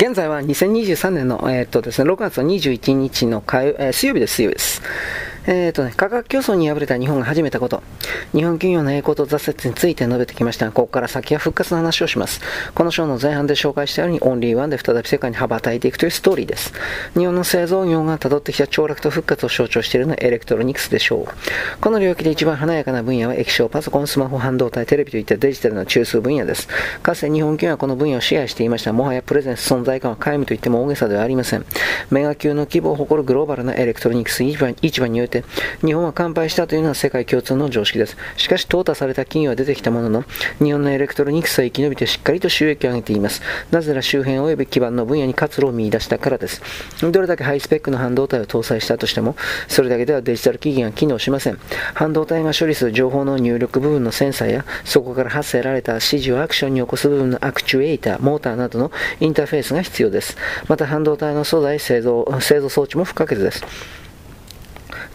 [0.00, 4.80] 現在は2023年の、えー、っとですね、6月21日の火曜、えー、水曜日です、水曜日です。
[5.50, 7.82] えーとね、価格競争に敗れた日本が始めたこと、
[8.34, 12.42] 日本企業の栄光と挫折について述べてきましたが、ここから先は復活の話をします。
[12.74, 16.74] この章の前半で紹介したように、オンリーワンで再び世界に羽ばたいていくというストーリーです。
[17.16, 21.80] 日本の製造業が辿ってきた凋落と復活を象徴しているのはエレクトロニクスでしょう。
[21.80, 26.68] この領域で一番華やかな分野は液晶、パソコン、スマホ、半導体、テレビといったデジタルの中枢分野です。
[27.02, 28.92] かつて日本企業はこの分野を支配していました。
[28.92, 31.64] もはやプレゼンス存在感は皆無と言っても大げさではありません。
[32.10, 34.54] メガ級の規模を誇るグローバルなエレクトロニクス市
[35.00, 35.37] 場において、
[35.84, 38.16] 日本は完敗したというのは世界共通の常識です。
[38.36, 40.24] しかし、淘汰された企業は出てきたものの、
[40.62, 43.42] 日本のエレクトロニクスは生き延びてしっかりと収益を上げています。
[43.70, 46.62] なぜなら周辺及び基盤の分野に活路を見出したからです。
[47.00, 49.36] どれだけハイスペックの半導体を搭載したとしても、
[49.68, 51.58] それだけではデジタル機器が機能しません。
[51.94, 60.36] 半導体が処理する情報の入力部分のセンサーや、そこから発せられた指示をアクションに起こす部分のアクチュエーター、モーターなどのインターフェースが必要です。
[60.68, 63.64] また半導体の素材製造、製造装置も不可欠です。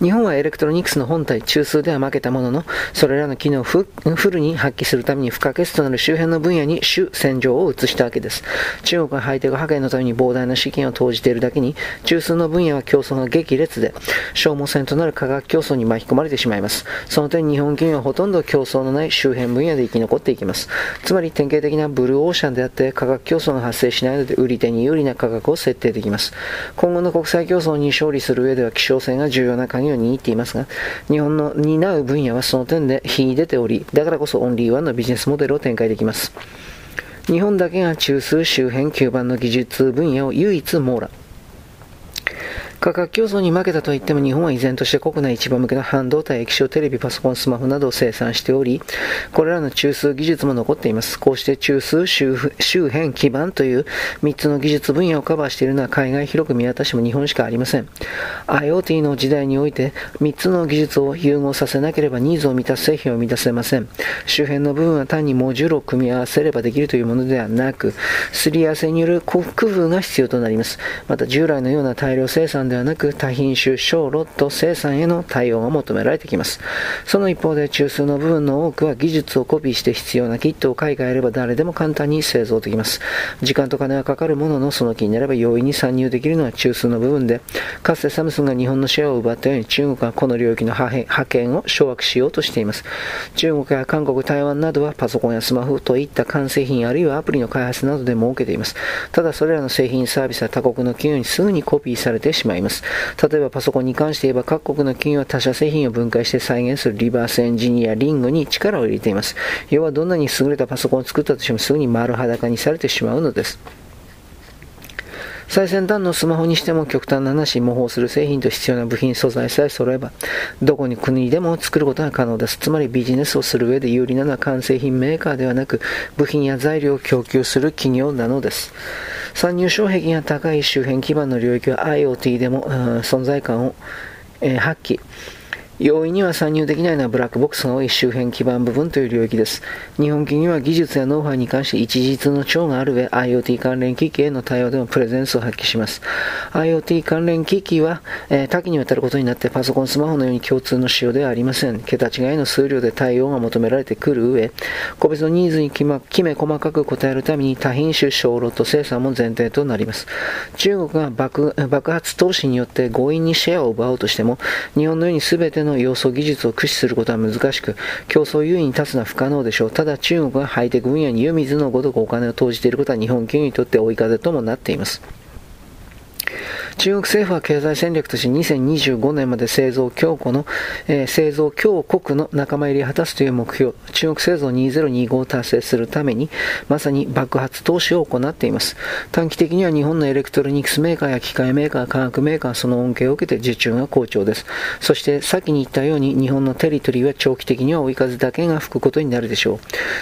[0.02, 3.86] 日本はエレクトロニクスの本体中枢では負けたものの、それらの機能をフ
[4.32, 8.44] ルに発揮するために不可欠となる周辺の分野に主戦場を移したわけです。
[8.84, 13.94] 中国はハイテク覇権のために膨大な資金を投じているだけに、中枢の分野は競争が激烈で、
[14.34, 16.86] 消耗戦となる価格競争に巻き込まれてしまいます。
[17.08, 20.70] その点、日本企業はほとんど競争のない周辺分野で生き残っていきます。
[21.04, 26.34] つまり典型的なブルーオーシャンであって価格競争が発生しないので売り手に有利な価格を設定できます。
[26.76, 30.67] 今後の国際競争に勝利する上では希少性が重要なのように言っていますが、
[31.09, 36.34] 日本の担う分野はその点で秀でており、だからこそオンリーワンのビジネスモデルを展開できます。
[37.28, 41.09] 日本だけが中枢周辺吸盤の技術分野を唯一網羅。
[42.84, 48.81] 価格競争に負けたといっても日本は依然として国内一番向けの半導体、液晶テレビ、パソコン、スマホなどを生産しており、
[49.31, 51.17] これらの中枢技術も残っています。
[51.17, 53.86] こうして中枢、周辺、基盤という
[54.22, 57.88] 3つの技術分野をカバーしているのは海外広く見渡しても日本しかありません。
[58.48, 63.88] IoT の時代において3つの技術を融合させなければニーズを満たす製品を生み出せません。
[64.25, 67.94] 周辺の部分は単にモジュールを組み合わせればできるというものではなく、
[68.34, 70.79] すり合わせによる工夫が必要となります。
[71.08, 76.59] また従来のような大量生産でではなく多品種小ロット生産への対応が求められてきます。
[77.06, 83.00] その一方で中枢の部分の多くは技術をコピーして必要なキットを海外あれば誰でも簡単に製造できます。
[83.44, 87.41] 時間と金はかかるもののその気になれば容易に参入できるのは中枢の部分で
[87.84, 92.84] かつてサムスンが日本のシェアを奪ったように中国はこの領域の覇権を掌握しようとしています。
[93.35, 98.75] 中国や韓国台湾などはパソコンやスマホといった完成品あるいはアプリの開発などで儲けています。
[99.11, 102.53] ただそれらの製品サービスは他国の企業にすぐにコピーされてしまいます。
[102.53, 102.84] まいます
[103.22, 109.36] 例えばパソコンに関して言えば各国の企業は他社製品を分解して再現するリバースエンジニアリングに力を入れています。
[109.69, 113.59] 要はどんなに優れたパソコンを作ったとしてもすぐに丸裸にされてしまうのです。
[115.47, 120.12] 最先端のスマホにしても極端な話、模倣する製品と必要な部品素材さえ揃えば、
[120.64, 122.58] どこに国でも作ることが可能です。
[122.58, 125.80] つまりビジネスをする上で有利なのは完成品メーカーではなく、
[126.18, 128.74] 部品や材料を供給する企業なのです。
[129.34, 132.64] 参入障壁が高い周辺基盤の領域は IoT でも、
[133.02, 133.76] 存在感を、
[134.42, 135.00] えー、発揮。
[135.79, 139.63] 容易には参入できないのはブラックボックスが多い周辺基盤部分という領域です。
[139.97, 146.01] 日本企業は技術やノウハウに関して一実の長がある上、IoT 関連機器への対応でもプレゼンスを発揮します。
[146.51, 151.79] IoT 関連機器は、えー、多岐にわたることになってパソコン、スマホのように共通の仕様ではありません。
[151.79, 154.51] 桁違いの数量で対応が求められてくる上、
[155.00, 160.05] 個別のニーズにき、ま、きめ細かく応えるために多品種小ロット生産も前提となります。
[160.57, 164.38] 中国が爆爆発投資によって強引にシェアを奪おうとしても、
[164.75, 167.75] 日本のように全ての要素技術を駆使することは難しく、
[168.07, 169.72] 競争優位に立つのは不可能でしょう。
[169.72, 175.02] ただ中国がハイテク分野に湯水のごとくお金を投じていることは日本企業にとって追い風ともなっています。
[176.78, 180.45] 中国政府は経済戦略として2025年まで製造強固の、
[180.88, 186.29] えー、製造強国の仲間入りを果たすという目標、中国製造2025を達成するために、
[186.69, 188.75] まさに爆発投資を行っています。
[189.11, 194.46] 短期的には日本のエレクトロニクスメーカーや機械メーカー、化学メーカー、その恩恵を受けて受注が好調です。
[194.79, 199.59] そして先に言ったように日本のテリトリーは長期的には追い風だけが吹くことになるでしょう。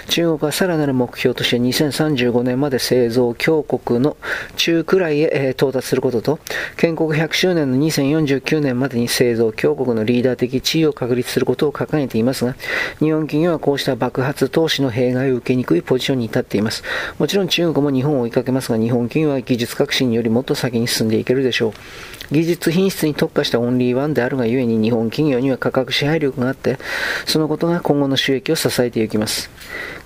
[0.09, 4.17] 中国はさらなる目標として2035年まで製造強国の
[4.55, 6.39] 中くらいへ、えー、到達することと、
[6.77, 12.55] 建国100周年の2049年までに製造強国のリーダー的地位を確立することを掲げていますが、
[12.99, 16.83] 日本企業はこうした爆発投資の弊害を受けにくいポジションに至っています。
[17.19, 21.73] もちろん中国も日本を追いかけますが、日本企業は技術革新によりもっと先に進んでいけるでしょう。
[22.31, 26.77] 技術品質に特化したオンリーワンであるがゆえに日本企業には価格支配力があって、
[27.25, 29.49] そのことが今後の収益を支えていきます。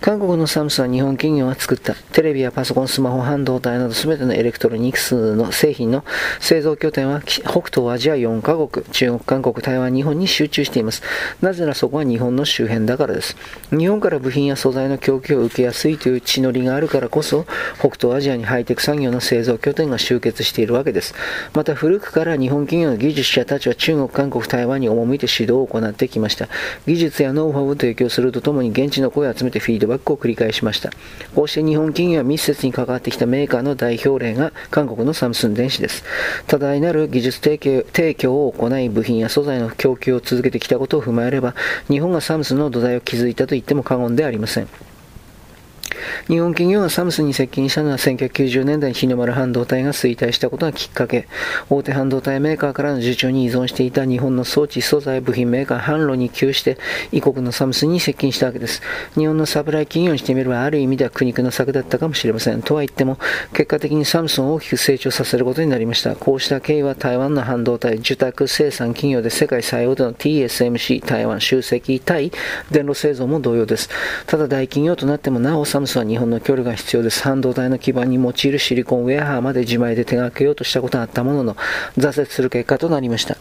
[0.01, 6.03] 韓国のサムスンは日本企業が作ったテレビやパソコン、スマホ、半導体など全てのエレクトロニクスの製品の
[6.39, 11.01] 製造拠点は北東アジア4カ国、中国、韓国、台湾、日本に集中しています。
[11.41, 13.35] なぜならそこは日本の周辺だからです。
[13.71, 17.45] 日本から部品や素材の供給を受けやすいという地の利があるからこそ、
[17.79, 21.15] 北東アジアにハイテク産業の製造拠点が集結しているわけです。
[21.53, 26.47] また古くから日本企業の技術者たちは中国、韓国、台湾に赴いて指導を行ってきました。
[26.87, 30.91] 技術やノウハウを提供するとともに現地の声を集めてフィードバックを繰り返しました。
[31.35, 36.05] こうして日本企業は密接に関わってきたメーカーの代表例が韓国のサムスン電子です。
[36.47, 41.53] 多大なる技術提供提供を行い部品や素材の供給を続けてきたことを踏まえれば
[41.89, 44.94] 日本がサムスンの土台を築いたと言っても過言ではありません。
[46.27, 51.27] 日本企業がサムスンに接近したのは1990年代に日の丸半導体が衰退したことがきっかけ、
[51.69, 56.77] 大手半導体メーカーからの受注に依存していた日本の装置、素材、部品メーカー、販路に窮して、
[57.11, 58.81] 異国のサムスンに接近したわけです。
[59.15, 62.61] 日本のサプライ企業にしてみれば、ある意味では苦肉の策だったかもしれません。
[62.61, 63.17] とは言っても、
[63.53, 66.15] 結果的にサムスンを大きく成長させることになりました。
[66.15, 72.31] こうした経緯は台湾の半導体、受託生産企業で世界最大手の TSMC、台湾集積対
[72.71, 73.89] 電路製造も同様です。
[74.27, 77.09] ただ大企業となってもなおサムスンは日本の距離が必要で。
[77.09, 81.55] 半導体の基盤に用いるシリコンウェアハーまで自前で手がけようとしたことがあったものの、
[81.97, 83.37] 挫折する結果となりました。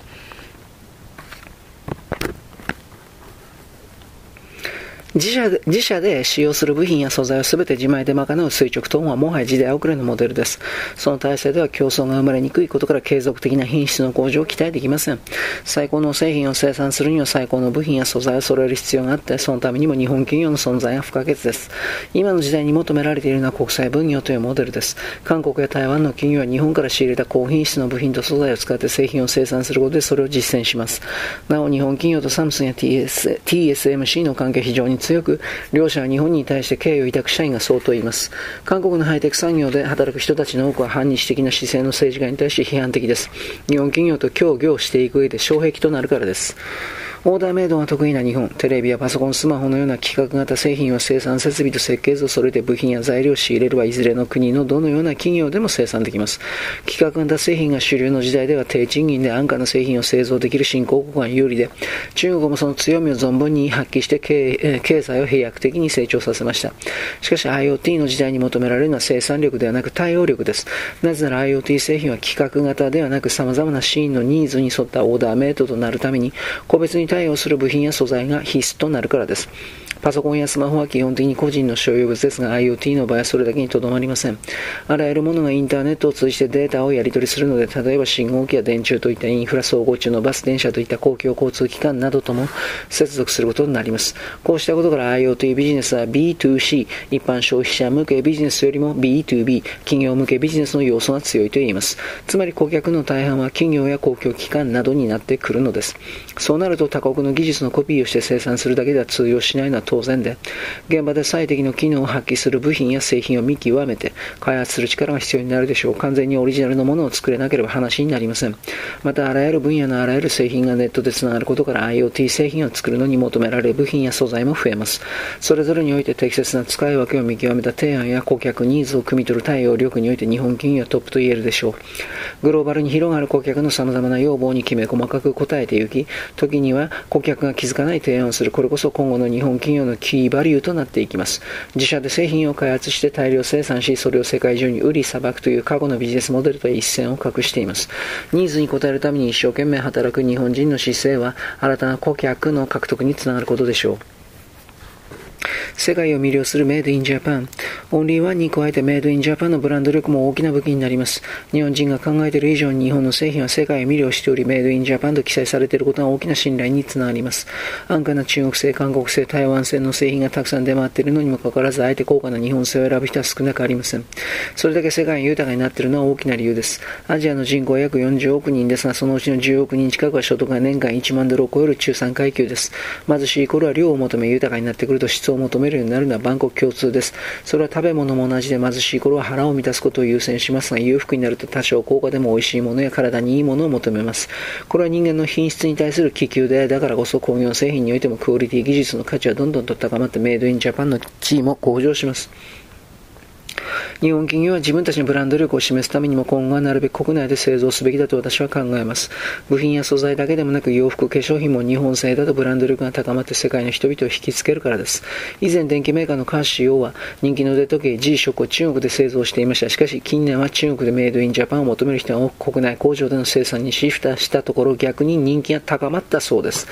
[5.15, 10.59] 自社で自社で使用する部品や素材を全て自前で賄う垂直トーンはもはや時代遅れのモデルです。
[10.97, 15.21] その体制では競争が生まれにくいことから継続的な品質の向上を期待できません。
[15.65, 21.71] 最高の製品を生産するには最高の部品や素材を揃える必要があって、そのためにも日本企業の存在が不可欠です。
[22.13, 24.97] 今の時代に求められているのは国際分業というモデルです。
[25.23, 31.01] 韓国や台湾の企業は日本から仕入れた高品質の部品と素材を使って製品を生産することでそれを実践します。
[31.49, 35.41] なお日本企業とサムスンや TS TSMC の関係非常に強く、
[35.73, 38.31] 両者は日本に対して敬意を抱く社員が相当います。
[38.65, 43.31] 韓国のハイテク産業で働く人たちの多くは反日的な姿勢の政治家に対して批判的です。
[43.69, 46.57] 日本企業と協議をしていく上で障壁となるからです。
[47.27, 56.39] オーダーメイドが得意な日本、テレビやパソコン、スマホのような規格型製品は生産設備と設計図をそれで部品や材料を仕入れるはいずれの国のどのような企業でも生産できます。
[56.85, 61.71] 規格型製品が主流の時代では低賃金で安価な製品を製造できる新興国が有利で、
[62.15, 66.75] 中国もその強みを存分に発揮して経経済を飛躍的に成長させました。
[67.23, 70.67] しかし IoT の時代に求められるのは生産力ではなく対応力です。
[71.01, 76.35] なぜなら IoT 製品は規格型ではなく様々なシーンのニーズに沿ったオーダーメイドとなるために、
[76.69, 79.49] 個別に対応する部品や素材が必須となるからです。
[80.05, 84.37] パソコンやスマホは基本的に個人の所有物ですが IoT の場合はそれだけにとどまりません。
[84.87, 92.49] あらゆるものがインターネットを通じてデータをやり取りするので、例えば信号機や電柱といったインフラ総合中のバス、電車といった公共交通機関などとも
[92.91, 94.15] 接続することになります。
[94.43, 101.97] こうしたことから IoT ビジネスは B2C、一般消費者向けビジネスよりも B2B、企業向けビジネスの要素が強いと言えます。
[102.27, 105.97] つまり顧客の大半は企業や公共機関などになってくるのです。
[106.37, 110.37] そうなると他国の技術のコピーをして生産するだけでは通用しないのは当然で、
[110.89, 115.95] 現場で最適の機能を発揮する部品や製品を見極めて開発する力が必要になるでしょう。
[115.95, 118.57] 完全にオリジナルのものを作れなければ話になりません。
[119.05, 125.01] また、あらゆる分野のあらゆる製品がネットでつながることから IoT 製品を作るのに求められる部品や素材も増えます。
[125.41, 131.75] それぞれにおいて適切な使い分けを見極めた提案や顧客ニーズを汲み取る対応力において日本企業はトップと言えるでしょう。
[132.43, 138.51] グローバルに広がる顧客の様々な要望にきめ細かく答えていき、時には顧客が気づかない提案をする。
[138.51, 141.43] これこそ今後の日本企業のキーバリューとなっていきます。
[141.75, 147.89] 自社で製品を開発して大量生産し、それを世界中に売りさばくという過去のビジネスモデルと一線を画しています。
[148.33, 154.24] ニーズに応えるために一生懸命働く日本人の姿勢は、新たな顧客の獲得につながることでしょう。
[155.77, 157.49] 世界を魅了するメイドインジャパン。
[157.91, 161.23] オンリーワンに加えてメイドインジャパンのブランド力も大きな武器になります。
[161.53, 167.47] 日本人が考えている以上に日本の製品は世界を魅了しており、メイドインジャパンと記載されていることが大きな信頼につながります。
[167.89, 174.05] 安価な中国製、韓国製、台湾製の製品がたくさん出回っているのにもかかわらず、あえて高価な日本製を選ぶ人は少なくありません。
[174.57, 176.81] それだけ世界が豊かになっているのは大きな理由です。
[177.07, 182.73] アジアの人口は約40億人ですが、そのうちの10億人近くは所得が年間1万ドルを超える中産階級です。
[183.07, 187.15] 貧しい頃は量を求め豊かになってくると質を求めるようになるのは万国共通です。
[187.45, 194.29] それは食べ物も同じで貧しい頃は腹を満たすことを優先しますが、裕福になると多少高価でも美味しいものや体にいいものを求めます。
[194.69, 202.31] これは人間の品質に対する気球で、だからこそ工業製品においてもクオリティ技術の価値はどんどんと高まってメイドインジャパンの地位も向上します。
[204.01, 209.11] 日本企業は自分たちのブランド力を示すためにも今後はなるべく国内で製造すべきだと私は考えます。
[209.49, 215.03] 部品や素材だけでもなく洋服、化粧品も日本製だとブランド力が高まって世界の人々を引きつけるからです。
[215.41, 219.69] 以前電機メーカーのカーシオは人気の腕時計 G ショックを中国で製造していました。
[219.69, 226.67] しかし近年は中国でメイドインジャパンを求める人が多く国内工場での生産にシフトしたところ逆に人気が高まったそうです。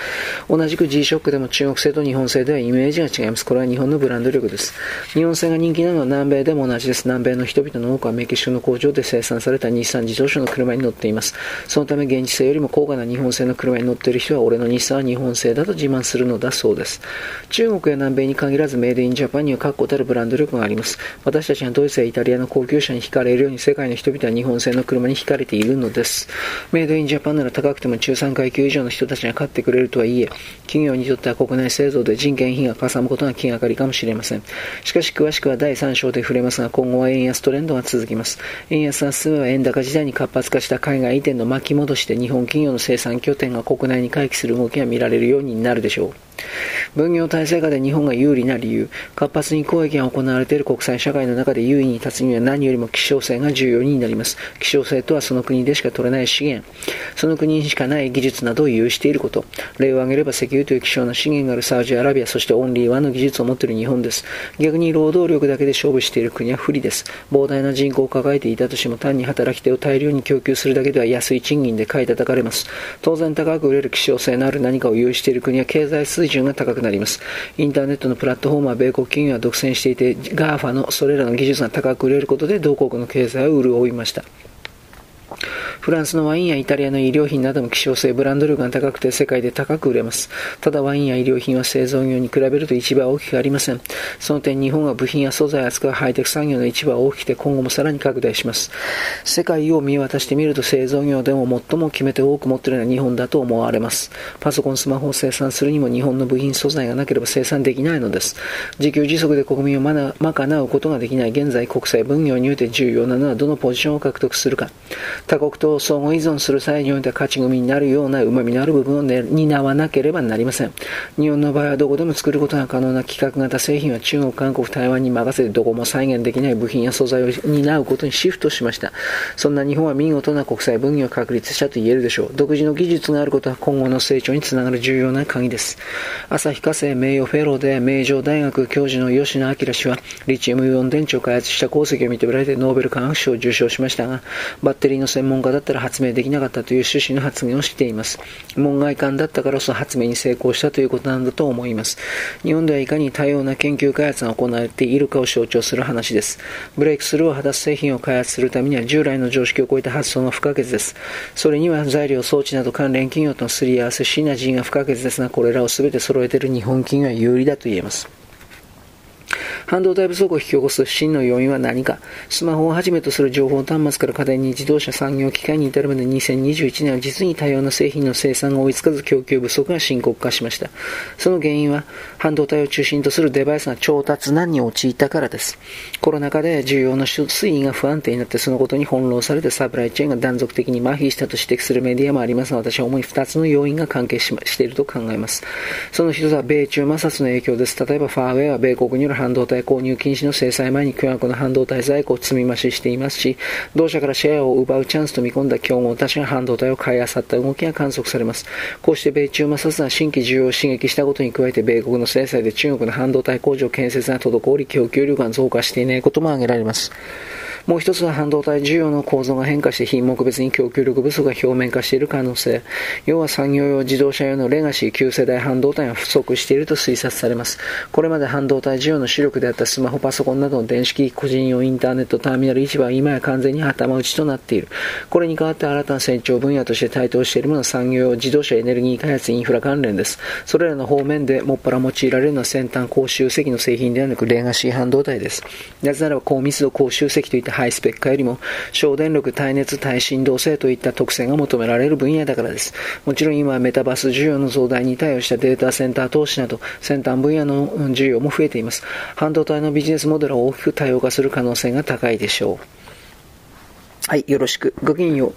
[0.49, 3.45] 同じく G ショックでも中国製と日本製ではイメージが違います。
[3.45, 4.75] これは日本のブランド力です。
[5.15, 7.09] 日本製が人気なのは南米でも同じです。
[7.13, 11.35] 南米の人々の多くはメキシコの工場で生産された日産自動車の車に乗っています。
[11.69, 17.03] そのため現地製よりも高価な日本製の車に乗っている人は俺の日産は日本製だと自慢するのだそうです。
[17.51, 20.99] 中国や南米に限らずメイドインジャパンには確固たるブランド力があります。
[21.25, 26.29] 私たちがドイツやイタリアの高級車に惹かれるように世界の人々は日本製の車に惹かれているのです。
[26.73, 30.31] メイドインジャパンなら高くても中産階級以上の人たちが買ってくれるとはいえ、
[30.67, 34.43] 企業にとっては国内製造で人件費がかさむことが気がかりかもしれません。
[34.85, 38.39] しかし詳しくは第3章で触れますが、今後は円安トレンドが続きます。
[38.71, 46.13] 円安が進めば円高時代に活発化した海外移転の巻き戻しで日本企業の生産拠点が国内に回帰する動きが見られるようになるでしょう。
[46.95, 54.37] 分業体制下で日本が有利な理由、活発に交易が行われている国際社会の中で優位に立つには何よりも希少性が重要になります。
[54.59, 56.67] 希少性とはその国でしか取れない資源、
[57.17, 59.45] その国にしかない技術などを有していること。
[59.79, 64.25] 例を挙げれば石油という希少な資源があるサウジアラビア、そしてオンリーワンの技術を持っている日本です。
[64.59, 66.92] 逆に労働力だけで勝負している国は不利です。
[67.31, 72.67] 膨大な人口を抱えていたとしても単に働き手を大量に供給するだけでは安い賃金で買い叩かれます。
[73.01, 77.21] 当然高く売れる希少性のある何かを有している国は経済水準が高くなります。
[77.59, 84.25] インターネットのプラットフォームは米国企業は独占していて、GAFA のそれらの技術が高く売れることで同国の経済を潤いました。
[85.83, 90.31] フランスのワインやイタリアの衣料品なども希少性、ブランド力が高くて世界で高く売れます。
[90.61, 93.81] ただワインや衣料品は製造業に比べると市場は大きくありません。
[94.21, 98.71] その点日本は部品や素材を扱うハイテク産業の市場は大きくて今後もさらに拡大します。
[99.25, 104.13] 世界を見渡してみると製造業でも最も決めて多く持っているのは日本だと思われます。
[104.39, 108.37] パソコン、スマホを生産するにも日本の部品素材がなければ生産できないのです。
[108.79, 114.71] 自給自足で国民を賄うことができない現在国際分業において重要なのはどのポジションを獲得するか。
[115.27, 120.73] 他国と相互依存する際においては勝ち組になるような旨味のある部分を、ね、担わなければなりません。
[121.19, 128.93] 日本の場合はどこでも作ることが可能な規格型製品は中国、韓国、台湾に任せてどこも再現できない部品や素材を担うことにシフトしました。
[129.37, 132.31] そんな日本は見事な国際分業を確立したと言えるでしょう。
[132.35, 135.79] 独自の技術があることは今後の成長につながる重要な鍵です。
[136.29, 144.23] 旭化成名誉フェローで名城大学教授の吉野明氏はリチウムイオン電池を開発した功績を認められてノーベル化学賞を受賞しましたが、
[144.63, 148.19] バッテリーの専門家だったら発明できなかったという趣旨の発言をしています。
[148.57, 151.97] 門外漢だったからこそ発明に成功したということなんだと思います。
[152.43, 156.39] 日本ではいかに多様な研究開発が行われているかを象徴する話です。
[156.77, 160.95] ブレイクスルーを果たす製品を開発するためには従来の常識を超えた発想が不可欠です。
[161.35, 168.22] それには材料、装置など関連企業とのすり合わせ、シナジーが不可欠ですが、これらを全て揃えている日本企業は有利だと言えます。
[169.73, 171.99] 半導体不足を引き起こす真の要因は何か？
[172.29, 180.69] スマホをはじめとする情報端末から家電に自動車産業機械に至るまで2021年は実に多様な製品の生産が追いつかず供給不足が深刻化しました。
[181.17, 181.85] その原因は
[182.19, 185.59] 半導体を中心とするデバイスが調達難に陥ったからです。
[186.03, 195.43] コロナ禍で需要の推移が不安定になってそのことに翻弄されてサプライチェーンが断続的に麻痺したと指摘するメディアもありますが私は主に2つの要因が関係していると考えます。
[195.93, 197.83] その一つは米中摩擦の影響です。
[197.87, 203.37] 例えばファーウェイは米国による半導体購入禁止の制裁前に巨額の半導体在庫を積み増ししていますし、
[203.75, 208.47] 同社からシェアを奪うチャンスと見込んだ競合たちが半導体を買い漁った動きが観測されます。
[208.83, 216.93] こうして米中摩擦が新規需要を刺激したことに加えて、米国の制裁で中国の半導体工場建設が滞り、供給量が増加していないことも挙げられます。
[217.67, 222.63] もう一つは半導体需要の構造が変化して品目別に供給力不足が表面化している可能性。
[223.07, 227.59] 要は産業用自動車用のレガシー旧世代半導体が不足していると推察されます。
[227.93, 234.69] これまで半導体需要の主力であったスマホ、パソコンなどの電子機器、個人用インターネット、ターミナル市場は今や完全に頭打ちとなっている。
[235.11, 240.19] これに代わって新たな成長分野として台頭しているものは産業用自動車エネルギー開発インフラ関連です。
[240.47, 245.43] それらの方面でもっぱら用いられるのは先端高集積の製品ではなくレガシー半導体です。
[245.83, 248.39] なぜならば高密度高集積といったハイスペックよりも
[248.73, 252.75] 省電力、耐熱、耐震動性といった特性が求められる分野だからです。
[253.07, 258.83] もちろん今はメタバース需要の増大に対応したデータセンター投資など先端分野の需要も増えています。
[259.15, 262.67] 半導体のビジネスモデルを大きく多様化する可能性が高いでしょう。
[264.09, 264.75] はい、よろしく。
[264.83, 265.35] ごきげんよう。